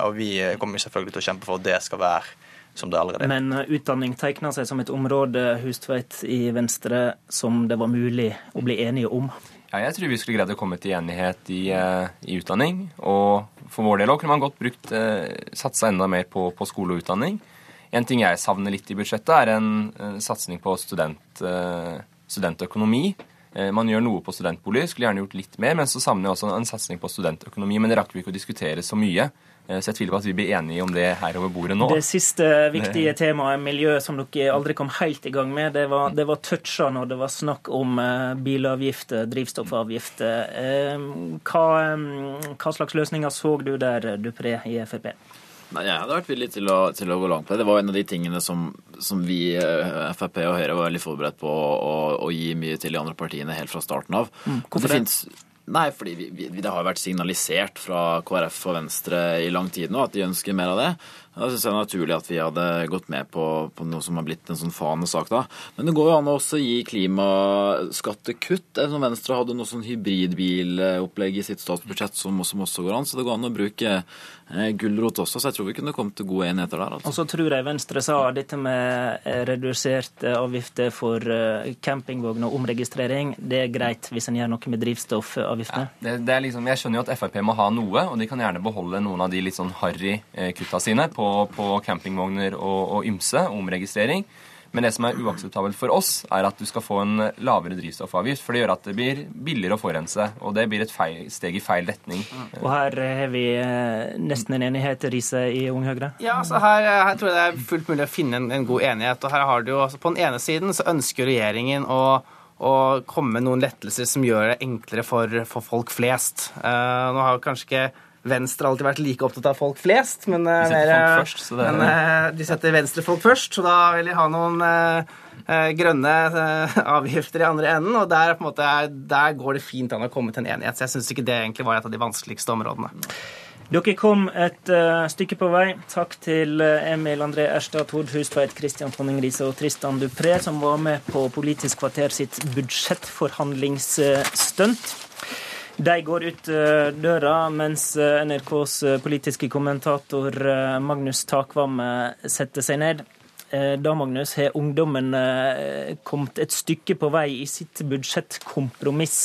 og 0.04 0.12
vi 0.18 0.28
kommer 0.60 0.78
selvfølgelig 0.78 1.14
til 1.14 1.22
å 1.22 1.24
kjempe 1.24 1.48
for 1.48 1.58
at 1.58 1.64
det 1.64 1.78
skal 1.82 1.98
være 1.98 2.49
som 2.74 2.90
det 2.90 2.98
allerede 3.00 3.24
er. 3.24 3.30
Men 3.30 3.52
uh, 3.54 3.64
utdanning 3.68 4.14
tegner 4.18 4.54
seg 4.54 4.68
som 4.68 4.82
et 4.82 4.92
område 4.92 5.44
Hustveit 5.64 6.22
i 6.26 6.42
Venstre 6.54 7.16
som 7.30 7.64
det 7.70 7.78
var 7.80 7.90
mulig 7.92 8.32
å 8.54 8.64
bli 8.64 8.80
enige 8.84 9.10
om? 9.14 9.30
Ja, 9.70 9.84
jeg 9.84 9.94
tror 9.96 10.10
vi 10.10 10.18
skulle 10.18 10.40
greid 10.40 10.52
å 10.54 10.58
komme 10.58 10.80
til 10.82 10.96
enighet 10.98 11.52
i, 11.54 11.62
uh, 11.74 12.10
i 12.26 12.40
utdanning. 12.40 12.88
Og 12.98 13.66
for 13.70 13.86
vår 13.86 14.02
del 14.02 14.12
òg 14.12 14.22
kunne 14.22 14.34
man 14.34 14.44
godt 14.44 14.58
brukt 14.60 14.92
uh, 14.94 15.26
satsa 15.56 15.90
enda 15.90 16.10
mer 16.10 16.26
på, 16.30 16.50
på, 16.56 16.68
skole 16.68 16.96
og 16.96 17.04
utdanning. 17.04 17.38
En 17.94 18.06
ting 18.06 18.22
jeg 18.22 18.38
savner 18.38 18.74
litt 18.74 18.90
i 18.90 18.98
budsjettet, 18.98 19.34
er 19.34 19.56
en, 19.56 19.90
en 19.98 20.20
satsing 20.22 20.60
på 20.62 20.76
student, 20.78 21.40
studentøkonomi. 22.30 23.16
Eh, 23.54 23.70
Man 23.74 23.88
gjør 23.90 24.02
noe 24.04 24.20
på 24.22 24.32
studentbolig, 24.34 24.88
skulle 24.88 25.08
gjerne 25.08 25.24
gjort 25.24 25.34
litt 25.34 25.56
mer, 25.58 25.74
men 25.74 25.86
så 25.90 25.98
savner 26.02 26.28
jeg 26.30 26.36
også 26.36 26.56
en 26.56 26.68
satsing 26.68 27.00
på 27.02 27.10
studentøkonomi. 27.10 27.80
Men 27.80 27.90
det 27.90 27.98
rakk 27.98 28.12
vi 28.14 28.22
ikke 28.22 28.30
å 28.30 28.36
diskutere 28.36 28.82
så 28.86 28.94
mye. 28.98 29.30
Eh, 29.68 29.80
Så 29.80 29.90
jeg 29.90 29.96
tviler 29.98 30.14
på 30.14 30.18
at 30.20 30.24
vi 30.28 30.32
blir 30.38 30.52
enige 30.56 30.82
om 30.82 30.92
det 30.94 31.16
her 31.18 31.36
over 31.38 31.48
bordet 31.50 31.76
nå. 31.76 31.88
Det 31.94 32.04
siste 32.06 32.46
viktige 32.74 33.12
temaet, 33.18 33.60
miljø, 33.60 33.98
som 34.00 34.16
dere 34.16 34.54
aldri 34.54 34.74
kom 34.74 34.88
helt 35.00 35.26
i 35.26 35.30
gang 35.34 35.52
med, 35.54 35.72
det 35.74 35.88
var, 35.90 36.10
det 36.14 36.26
var 36.26 36.36
toucha 36.36 36.90
når 36.90 37.08
det 37.08 37.18
var 37.18 37.28
snakk 37.28 37.68
om 37.68 37.98
eh, 37.98 38.34
bilavgifter, 38.34 39.26
drivstoffavgifter. 39.26 40.38
Eh, 40.54 40.98
Hva, 41.42 41.66
eh, 41.92 42.54
hva 42.54 42.72
slags 42.74 42.94
løsninger 42.94 43.30
så 43.30 43.56
du 43.62 43.76
der, 43.78 44.16
Dupré 44.18 44.60
i 44.66 44.78
Frp? 44.86 45.12
Nei, 45.70 45.84
Jeg 45.86 46.00
hadde 46.02 46.16
vært 46.16 46.30
villig 46.32 46.48
til 46.56 46.66
å, 46.72 46.78
til 46.96 47.12
å 47.14 47.18
gå 47.22 47.28
langt 47.30 47.46
på 47.46 47.54
det. 47.54 47.60
Det 47.62 47.68
var 47.68 47.78
en 47.78 47.92
av 47.92 47.94
de 47.94 48.02
tingene 48.10 48.40
som, 48.42 48.64
som 48.98 49.20
vi, 49.22 49.54
eh, 49.54 50.10
Frp 50.18 50.40
og 50.48 50.56
Høyre, 50.58 50.74
var 50.74 50.88
veldig 50.88 51.02
forberedt 51.04 51.38
på 51.38 51.50
å, 51.50 51.92
å 52.26 52.30
gi 52.34 52.56
mye 52.58 52.80
til 52.82 52.96
de 52.96 52.98
andre 53.02 53.14
partiene 53.18 53.54
helt 53.54 53.70
fra 53.70 53.82
starten 53.84 54.18
av. 54.18 54.32
hvorfor 54.66 54.88
det? 54.88 54.88
det? 54.88 54.98
finnes- 54.98 55.46
Nei, 55.70 55.84
fordi 55.94 56.16
vi, 56.18 56.24
vi, 56.34 56.48
det 56.58 56.70
har 56.72 56.82
vært 56.82 56.98
signalisert 56.98 57.78
fra 57.78 58.22
KrF 58.26 58.56
og 58.66 58.74
Venstre 58.74 59.18
i 59.44 59.52
lang 59.54 59.68
tid 59.70 59.92
nå 59.94 60.00
at 60.02 60.16
de 60.16 60.24
ønsker 60.26 60.56
mer 60.58 60.72
av 60.72 60.80
det. 60.80 60.88
Da 61.40 61.48
syns 61.48 61.64
jeg 61.64 61.70
det 61.70 61.76
er 61.76 61.86
naturlig 61.86 62.16
at 62.16 62.30
vi 62.30 62.40
hadde 62.40 62.66
gått 62.92 63.08
med 63.12 63.30
på, 63.32 63.44
på 63.74 63.86
noe 63.88 64.04
som 64.04 64.18
har 64.20 64.26
blitt 64.26 64.50
en 64.52 64.58
sånn 64.60 64.74
fanesak 64.74 65.30
da. 65.32 65.44
Men 65.76 65.88
det 65.88 65.96
går 65.96 66.10
jo 66.10 66.16
an 66.18 66.30
å 66.30 66.36
også 66.38 66.60
gi 66.60 66.80
klimaskattekutt. 66.88 68.68
Det 68.76 68.88
som 68.92 69.06
Venstre 69.06 69.38
hadde 69.38 69.56
noe 69.56 69.68
sånn 69.68 69.86
hybridbilopplegg 69.86 71.40
i 71.40 71.46
sitt 71.46 71.64
statsbudsjett 71.64 72.18
som, 72.18 72.42
som 72.44 72.66
også 72.66 72.84
går 72.86 72.98
an. 72.98 73.08
Så 73.08 73.18
det 73.18 73.26
går 73.26 73.38
an 73.38 73.48
å 73.48 73.54
bruke 73.54 73.96
eh, 74.00 74.70
gulrot 74.76 75.22
også. 75.24 75.40
Så 75.40 75.50
jeg 75.50 75.58
tror 75.58 75.70
vi 75.70 75.76
kunne 75.80 75.96
kommet 75.96 76.18
til 76.20 76.28
gode 76.28 76.50
enigheter 76.52 76.82
der. 76.82 76.98
Og 76.98 77.00
altså. 77.00 77.24
så 77.24 77.28
tror 77.32 77.56
jeg 77.56 77.68
Venstre 77.70 78.04
sa 78.04 78.20
dette 78.36 78.60
med 78.60 79.24
eh, 79.24 79.42
reduserte 79.48 80.36
avgifter 80.36 80.92
for 80.94 81.24
campingvogner 81.80 82.20
campingvogn 82.20 82.46
og 82.46 82.54
omregistrering. 82.54 83.34
Det 83.38 83.64
er 83.64 83.72
greit 83.72 84.08
hvis 84.12 84.28
en 84.30 84.38
gjør 84.38 84.50
noe 84.52 84.72
med 84.72 84.82
drivstoffavgiftene. 84.82 85.90
Det, 86.00 86.16
det 86.26 86.34
er 86.34 86.44
liksom, 86.44 86.66
jeg 86.70 86.80
skjønner 86.80 87.00
jo 87.00 87.04
at 87.04 87.12
Frp 87.18 87.40
må 87.44 87.54
ha 87.58 87.68
noe, 87.74 88.04
og 88.10 88.18
de 88.20 88.28
kan 88.30 88.40
gjerne 88.40 88.62
beholde 88.62 89.02
noen 89.04 89.24
av 89.24 89.32
de 89.32 89.42
litt 89.44 89.56
sånn 89.56 89.72
harry 89.80 90.16
eh, 90.32 90.52
kutta 90.56 90.80
sine 90.82 91.08
på, 91.12 91.29
på 91.54 91.72
campingvogner 91.86 92.56
og, 92.58 92.96
og 92.98 93.10
ymse, 93.10 93.44
omregistrering. 93.48 94.26
Men 94.70 94.86
det 94.86 94.92
som 94.94 95.06
er 95.08 95.18
uakseptabelt 95.18 95.74
for 95.74 95.90
oss, 95.90 96.10
er 96.30 96.46
at 96.46 96.58
du 96.58 96.66
skal 96.68 96.82
få 96.84 97.00
en 97.02 97.22
lavere 97.42 97.74
drivstoffavgift. 97.78 98.42
For 98.44 98.54
det 98.54 98.62
gjør 98.62 98.72
at 98.76 98.84
det 98.86 98.94
blir 98.98 99.22
billigere 99.30 99.74
å 99.74 99.80
forurense, 99.82 100.28
og 100.46 100.54
det 100.54 100.68
blir 100.70 100.84
et 100.84 100.92
feil, 100.94 101.24
steg 101.32 101.58
i 101.58 101.62
feil 101.64 101.88
retning. 101.90 102.22
Og 102.60 102.68
her 102.70 102.98
har 103.22 103.32
vi 103.32 103.44
eh, 103.58 104.18
nesten 104.22 104.56
en 104.56 104.68
enighet, 104.68 105.08
Riise, 105.10 105.42
i 105.50 105.64
Ung 105.72 105.86
Høyre. 105.88 106.12
Ja, 106.22 106.38
altså 106.38 106.60
her, 106.62 106.86
her 106.86 107.18
tror 107.18 107.32
jeg 107.32 107.38
det 107.38 107.46
er 107.48 107.64
fullt 107.72 107.90
mulig 107.90 108.06
å 108.06 108.12
finne 108.12 108.38
en, 108.38 108.50
en 108.54 108.68
god 108.68 108.86
enighet. 108.92 109.24
og 109.26 109.34
her 109.34 109.46
har 109.50 109.66
du 109.66 109.72
jo, 109.74 109.80
altså 109.86 109.98
På 110.02 110.14
den 110.14 110.22
ene 110.28 110.38
siden 110.42 110.76
så 110.76 110.86
ønsker 110.92 111.26
regjeringen 111.26 111.88
å, 111.90 112.02
å 112.62 112.74
komme 113.10 113.38
med 113.38 113.48
noen 113.48 113.66
lettelser 113.66 114.06
som 114.06 114.26
gjør 114.26 114.52
det 114.52 114.60
enklere 114.68 115.06
for, 115.06 115.34
for 115.50 115.66
folk 115.66 115.90
flest. 115.90 116.52
Uh, 116.62 117.10
nå 117.16 117.26
har 117.26 117.42
kanskje 117.42 117.66
ikke 117.66 117.84
Venstre 118.28 118.66
har 118.66 118.72
alltid 118.74 118.84
vært 118.86 118.98
like 119.00 119.24
opptatt 119.24 119.46
av 119.48 119.56
folk 119.56 119.78
flest, 119.80 120.26
men, 120.28 120.44
eh, 120.46 120.68
De 120.68 120.74
setter 120.74 120.92
mer, 120.92 121.16
folk 121.16 121.24
først, 121.24 121.38
så 121.46 121.56
det 121.56 121.64
er- 121.66 121.72
men 121.72 121.88
eh, 121.88 122.30
de 122.36 122.44
setter 122.44 122.70
venstrefolk 122.72 123.20
først, 123.24 123.54
så 123.56 123.62
da 123.64 123.92
vil 123.96 124.04
de 124.10 124.14
ha 124.18 124.26
noen 124.28 124.60
eh, 124.60 125.02
eh, 125.48 125.72
grønne 125.72 126.12
eh, 126.28 126.68
avgifter 126.98 127.40
i 127.40 127.48
andre 127.48 127.66
enden, 127.78 127.96
og 127.96 128.10
der, 128.12 128.34
på 128.36 128.44
en 128.44 128.50
måte, 128.52 128.68
der 129.08 129.32
går 129.40 129.54
det 129.56 129.62
fint 129.64 129.92
an 129.96 130.04
å 130.04 130.10
komme 130.12 130.32
til 130.36 130.44
en 130.44 130.52
enighet. 130.58 130.76
Så 130.76 130.84
jeg 130.84 130.92
syns 130.98 131.08
ikke 131.14 131.24
det 131.24 131.38
egentlig 131.40 131.64
var 131.66 131.76
et 131.80 131.86
av 131.88 131.92
de 131.94 131.98
vanskeligste 132.02 132.52
områdene. 132.52 132.90
Dere 133.70 133.92
kom 133.94 134.24
et 134.34 134.66
uh, 134.74 135.06
stykke 135.06 135.36
på 135.38 135.46
vei. 135.52 135.76
Takk 135.88 136.16
til 136.20 136.58
eh, 136.60 136.90
Emil 136.90 137.20
André 137.22 137.46
Erstad, 137.54 137.86
Tord 137.86 138.10
Hustveit, 138.10 138.50
Kristian 138.58 138.90
Tonning 138.90 139.20
Riise 139.22 139.44
og 139.46 139.54
Tristan 139.60 140.00
Dupré, 140.02 140.40
som 140.42 140.58
var 140.60 140.76
med 140.82 140.98
på 141.06 141.28
Politisk 141.30 141.78
kvarter 141.78 142.08
sitt 142.10 142.34
budsjettforhandlingsstunt. 142.56 145.09
De 145.80 146.02
går 146.04 146.24
ut 146.24 146.48
eh, 146.52 146.88
døra, 146.92 147.48
mens 147.48 147.94
eh, 147.96 148.18
NRKs 148.28 148.74
eh, 148.82 148.98
politiske 149.00 149.48
kommentator 149.48 150.34
Magnus 150.84 151.22
Takvam 151.24 151.80
setter 152.28 152.64
seg 152.64 152.82
ned. 152.82 153.00
Da, 153.50 153.92
Magnus, 153.98 154.36
har 154.38 154.52
ungdommen 154.54 155.08
kommet 156.06 156.36
et 156.38 156.52
stykke 156.54 156.94
på 157.00 157.08
vei 157.10 157.40
i 157.40 157.46
sitt 157.50 157.80
budsjettkompromiss. 157.90 159.16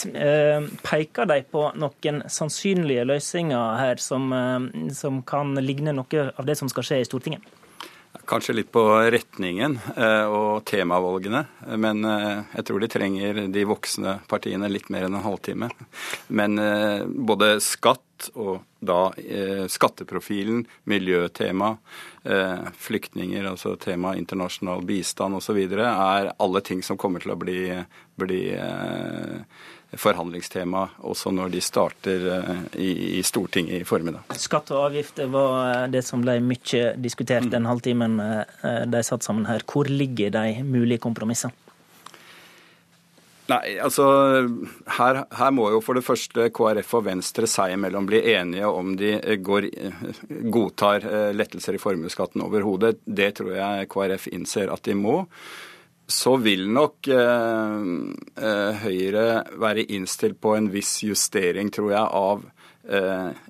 Peker 0.82 1.30
de 1.30 1.38
på 1.46 1.68
noen 1.78 2.24
sannsynlige 2.34 3.04
løsninger 3.06 3.78
her 3.78 4.02
som, 4.02 4.34
som 4.98 5.22
kan 5.30 5.54
ligne 5.62 5.94
noe 5.94 6.26
av 6.34 6.50
det 6.50 6.58
som 6.58 6.72
skal 6.74 6.88
skje 6.90 7.04
i 7.04 7.06
Stortinget? 7.06 7.46
Kanskje 8.26 8.54
litt 8.56 8.72
på 8.72 8.82
retningen 9.12 9.78
eh, 9.98 10.26
og 10.32 10.64
temavalgene, 10.70 11.44
men 11.82 12.06
eh, 12.08 12.46
jeg 12.56 12.68
tror 12.68 12.82
de 12.82 12.90
trenger 12.92 13.42
de 13.52 13.66
voksne 13.68 14.20
partiene 14.32 14.70
litt 14.72 14.88
mer 14.94 15.08
enn 15.08 15.18
en 15.20 15.26
halvtime. 15.26 15.70
Men 16.28 16.62
eh, 16.62 17.04
både 17.06 17.58
skatt 17.64 18.30
og 18.34 18.64
da 18.86 19.10
skatteprofilen, 19.68 20.62
miljøtema, 20.88 21.72
flyktninger, 22.86 23.48
altså 23.50 23.74
tema 23.82 24.14
internasjonal 24.16 24.86
bistand 24.88 25.36
osv., 25.36 25.58
er 25.74 26.30
alle 26.32 26.62
ting 26.64 26.84
som 26.86 27.00
kommer 27.02 27.26
til 27.26 27.34
å 27.34 27.40
bli, 27.42 27.60
bli 28.22 28.40
forhandlingstema 30.00 30.86
også 31.08 31.32
når 31.36 31.52
de 31.56 31.62
starter 31.64 32.26
eh, 32.38 32.64
i, 32.82 33.22
Stortinget 33.26 33.82
i 33.82 33.88
formiddag. 33.88 34.26
Skatt 34.40 34.72
og 34.76 34.90
avgifter 34.90 35.30
var 35.32 35.60
eh, 35.72 35.84
det 35.94 36.04
som 36.08 36.24
ble 36.24 36.38
mye 36.44 36.96
diskutert 37.02 37.50
den 37.52 37.68
halvtimen 37.70 38.18
eh, 38.24 38.82
de 38.90 39.04
satt 39.06 39.26
sammen 39.26 39.48
her. 39.50 39.66
Hvor 39.68 39.90
ligger 39.90 40.34
de 40.36 40.64
mulige 40.66 41.04
kompromissene? 41.04 41.56
Nei, 43.46 43.76
altså 43.78 44.06
her, 44.98 45.20
her 45.38 45.52
må 45.54 45.68
jo 45.70 45.82
for 45.86 45.94
det 45.94 46.02
første 46.02 46.48
KrF 46.50 46.96
og 46.98 47.04
Venstre 47.06 47.46
seg 47.46 47.76
imellom 47.76 48.08
bli 48.10 48.24
enige 48.32 48.66
om 48.66 48.96
de 48.98 49.12
går, 49.38 49.68
godtar 50.50 51.06
lettelser 51.38 51.78
i 51.78 51.82
formuesskatten 51.84 52.42
overhodet. 52.42 52.96
Det 53.06 53.36
tror 53.38 53.54
jeg 53.54 53.92
KrF 53.94 54.26
innser 54.34 54.74
at 54.74 54.82
de 54.90 54.98
må. 54.98 55.20
Så 56.08 56.36
vil 56.38 56.68
nok 56.70 57.08
eh, 57.10 57.86
eh, 58.38 58.84
Høyre 58.84 59.28
være 59.58 59.88
innstilt 59.90 60.38
på 60.42 60.54
en 60.58 60.70
viss 60.74 61.00
justering, 61.06 61.72
tror 61.74 61.96
jeg, 61.96 62.06
av 62.06 62.44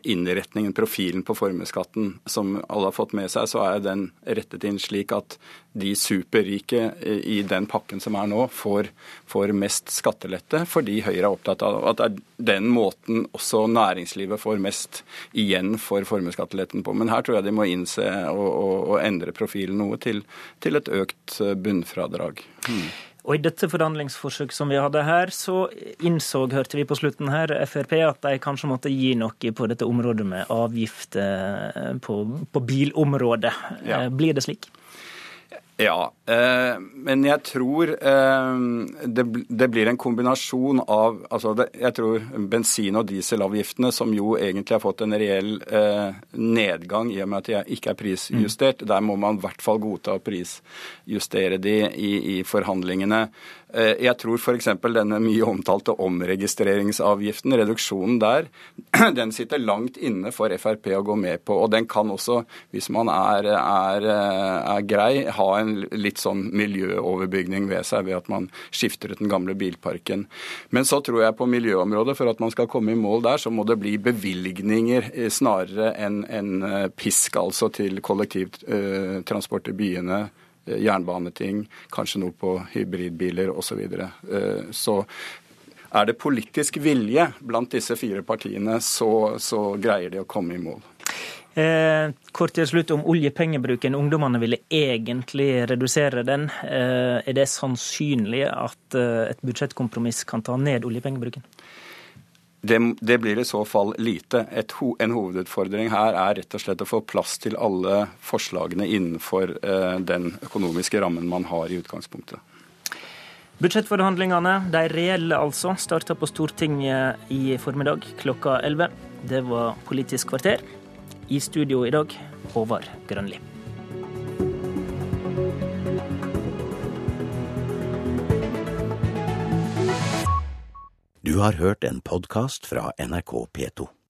innretningen, 0.04 0.74
profilen 0.74 1.24
på 1.24 1.36
formuesskatten. 1.36 2.20
Som 2.26 2.56
alle 2.70 2.88
har 2.88 2.96
fått 2.96 3.14
med 3.18 3.32
seg, 3.32 3.50
så 3.52 3.64
er 3.66 3.82
den 3.84 4.06
rettet 4.24 4.64
inn 4.64 4.80
slik 4.80 5.12
at 5.16 5.38
de 5.76 5.92
superrike 6.00 6.94
i 7.04 7.42
den 7.44 7.68
pakken 7.68 8.00
som 8.00 8.16
er 8.16 8.30
nå, 8.32 8.46
får, 8.48 8.88
får 9.28 9.52
mest 9.58 9.92
skattelette, 9.92 10.64
fordi 10.72 11.02
Høyre 11.04 11.26
er 11.26 11.28
opptatt 11.34 11.66
av 11.68 11.82
at 11.92 12.00
det 12.00 12.08
er 12.08 12.22
den 12.52 12.70
måten 12.72 13.26
også 13.36 13.66
næringslivet 13.72 14.40
får 14.40 14.62
mest 14.64 15.02
igjen 15.36 15.76
for 15.82 16.08
formuesskatteletten 16.08 16.84
på. 16.86 16.96
Men 16.96 17.12
her 17.12 17.26
tror 17.26 17.40
jeg 17.40 17.50
de 17.50 17.56
må 17.56 17.68
innse 17.68 18.08
og, 18.32 18.48
og, 18.48 18.78
og 18.94 19.02
endre 19.04 19.36
profilen 19.36 19.80
noe 19.82 20.00
til, 20.00 20.24
til 20.64 20.80
et 20.80 20.92
økt 20.92 21.42
bunnfradrag. 21.60 22.40
bunnfradrag. 22.46 23.15
Og 23.26 23.40
i 23.40 23.42
dette 23.42 23.68
forhandlingsforsøket 23.70 24.54
som 24.54 24.70
vi 24.70 24.78
hadde 24.78 25.02
her, 25.06 25.32
så 25.34 25.66
innså, 26.06 26.44
hørte 26.54 26.78
vi 26.78 26.86
på 26.86 26.98
slutten 27.00 27.32
her, 27.34 27.50
Frp 27.66 27.96
at 28.06 28.22
de 28.22 28.38
kanskje 28.42 28.70
måtte 28.70 28.92
gi 28.94 29.16
noe 29.18 29.54
på 29.58 29.70
dette 29.72 29.88
området 29.88 30.28
med 30.30 30.52
avgifter 30.54 31.98
på, 32.06 32.20
på 32.54 32.64
bilområdet. 32.70 33.54
Ja. 33.88 34.04
Eh, 34.04 34.12
Blir 34.14 34.38
det 34.38 34.46
slik? 34.46 34.70
Ja, 35.78 36.14
eh, 36.26 36.78
men 36.80 37.26
jeg 37.28 37.42
tror 37.44 37.90
eh, 37.92 38.60
det, 39.12 39.26
det 39.50 39.68
blir 39.68 39.90
en 39.92 40.00
kombinasjon 40.00 40.80
av 40.88 41.18
altså 41.28 41.52
det, 41.60 41.66
Jeg 41.82 41.98
tror 41.98 42.30
bensin- 42.48 42.96
og 42.96 43.10
dieselavgiftene, 43.10 43.92
som 43.92 44.14
jo 44.16 44.38
egentlig 44.40 44.78
har 44.78 44.84
fått 44.86 45.04
en 45.04 45.18
reell 45.20 45.58
eh, 45.68 46.16
nedgang 46.40 47.12
i 47.12 47.20
og 47.26 47.28
med 47.28 47.44
at 47.44 47.52
de 47.52 47.76
ikke 47.76 47.92
er 47.92 48.00
prisjustert, 48.00 48.88
der 48.88 49.04
må 49.04 49.18
man 49.20 49.36
i 49.36 49.44
hvert 49.44 49.66
fall 49.66 49.84
godta 49.84 50.16
å 50.16 50.24
prisjustere 50.24 51.60
de 51.60 51.78
i, 51.92 52.14
i 52.38 52.42
forhandlingene. 52.48 53.26
Eh, 53.76 53.98
jeg 54.06 54.16
tror 54.22 54.40
f.eks. 54.40 54.70
denne 54.80 55.20
mye 55.20 55.48
omtalte 55.50 55.96
omregistreringsavgiften, 56.06 57.56
reduksjonen 57.60 58.20
der, 58.24 58.48
den 59.20 59.34
sitter 59.36 59.60
langt 59.60 59.98
inne 59.98 60.32
for 60.36 60.54
Frp 60.56 60.88
å 60.96 61.04
gå 61.04 61.18
med 61.20 61.44
på. 61.44 61.58
Og 61.66 61.74
den 61.74 61.90
kan 61.92 62.14
også, 62.14 62.44
hvis 62.72 62.88
man 62.96 63.12
er, 63.12 63.50
er, 63.58 64.08
er 64.08 64.88
grei, 64.88 65.26
ha 65.28 65.50
en 65.60 65.65
litt 65.92 66.22
sånn 66.22 66.48
miljøoverbygning 66.56 67.70
ved 67.72 67.86
seg 67.88 68.08
ved 68.10 68.20
at 68.20 68.30
man 68.32 68.50
skifter 68.70 69.14
ut 69.14 69.22
den 69.22 69.32
gamle 69.32 69.56
bilparken. 69.58 70.26
Men 70.76 70.88
så 70.88 71.02
tror 71.06 71.24
jeg 71.24 71.38
på 71.40 71.50
miljøområdet, 71.50 72.18
for 72.18 72.32
at 72.32 72.42
man 72.44 72.54
skal 72.54 72.70
komme 72.72 72.96
i 72.96 73.00
mål 73.00 73.26
der, 73.26 73.42
så 73.42 73.52
må 73.54 73.66
det 73.68 73.80
bli 73.82 73.96
bevilgninger 74.02 75.12
eh, 75.14 75.30
snarere 75.34 75.94
enn 75.96 76.24
enn, 76.30 76.52
eh, 76.64 76.88
pisk, 76.96 77.38
altså 77.40 77.70
til 77.74 78.02
kollektivtransport 78.06 79.72
i 79.72 79.78
byene 79.78 80.20
eh, 80.68 80.78
jernbaneting, 80.86 81.66
kanskje 81.94 82.24
noe 82.24 82.36
på 82.38 82.58
hybridbiler 82.74 83.52
osv. 83.54 83.82
Så. 83.86 84.12
Eh, 84.32 84.62
så 84.72 85.02
er 85.96 86.10
det 86.10 86.18
politisk 86.20 86.78
vilje 86.84 87.30
blant 87.40 87.72
disse 87.72 87.96
fire 87.96 88.24
partiene, 88.28 88.82
så, 88.84 89.38
så 89.40 89.62
greier 89.80 90.12
de 90.12 90.24
å 90.24 90.28
komme 90.28 90.58
i 90.58 90.62
mål. 90.62 90.82
Eh, 91.56 92.12
kort 92.36 92.52
til 92.58 92.68
slutt 92.68 92.92
om 92.92 93.06
oljepengebruken. 93.08 93.96
Ungdommene 93.96 94.42
ville 94.42 94.58
egentlig 94.68 95.64
redusere 95.70 96.26
den. 96.28 96.50
Eh, 96.68 97.24
er 97.24 97.38
det 97.38 97.48
sannsynlig 97.48 98.44
at 98.50 98.98
eh, 99.00 99.32
et 99.32 99.40
budsjettkompromiss 99.40 100.26
kan 100.28 100.44
ta 100.44 100.58
ned 100.60 100.84
oljepengebruken? 100.84 101.48
Det, 102.66 102.80
det, 103.00 103.18
blir 103.24 103.40
i 103.40 103.48
så 103.48 103.64
fall 103.64 103.94
lite. 104.02 104.44
Ho, 104.82 104.96
en 105.00 105.16
hovedutfordring 105.16 105.94
her 105.94 106.18
er 106.18 106.42
rett 106.42 106.58
og 106.58 106.64
slett 106.66 106.84
å 106.84 106.90
få 106.90 107.04
plass 107.08 107.38
til 107.40 107.56
alle 107.56 108.04
forslagene 108.26 108.90
innenfor 108.90 109.56
eh, 109.62 110.00
den 110.04 110.34
økonomiske 110.44 111.00
rammen 111.00 111.30
man 111.30 111.48
har 111.48 111.72
i 111.72 111.80
utgangspunktet. 111.80 112.42
Budsjettforhandlingene, 113.64 114.58
de 114.74 114.88
reelle 114.92 115.38
altså, 115.40 115.78
starta 115.80 116.18
på 116.20 116.28
Stortinget 116.28 117.30
i 117.32 117.56
formiddag 117.64 118.04
klokka 118.20 118.60
11. 118.60 118.90
Det 119.30 119.46
var 119.48 119.78
Politisk 119.88 120.34
kvarter. 120.34 120.60
I 121.28 121.40
studio 121.40 121.88
i 121.88 121.90
dag, 121.90 122.12
Håvard 122.54 122.86
Grønli. 123.08 123.40
Du 131.22 131.38
har 131.40 131.58
hørt 131.58 131.84
en 131.84 132.02
podkast 132.02 132.66
fra 132.66 132.92
NRK 133.02 133.48
P2. 133.58 133.95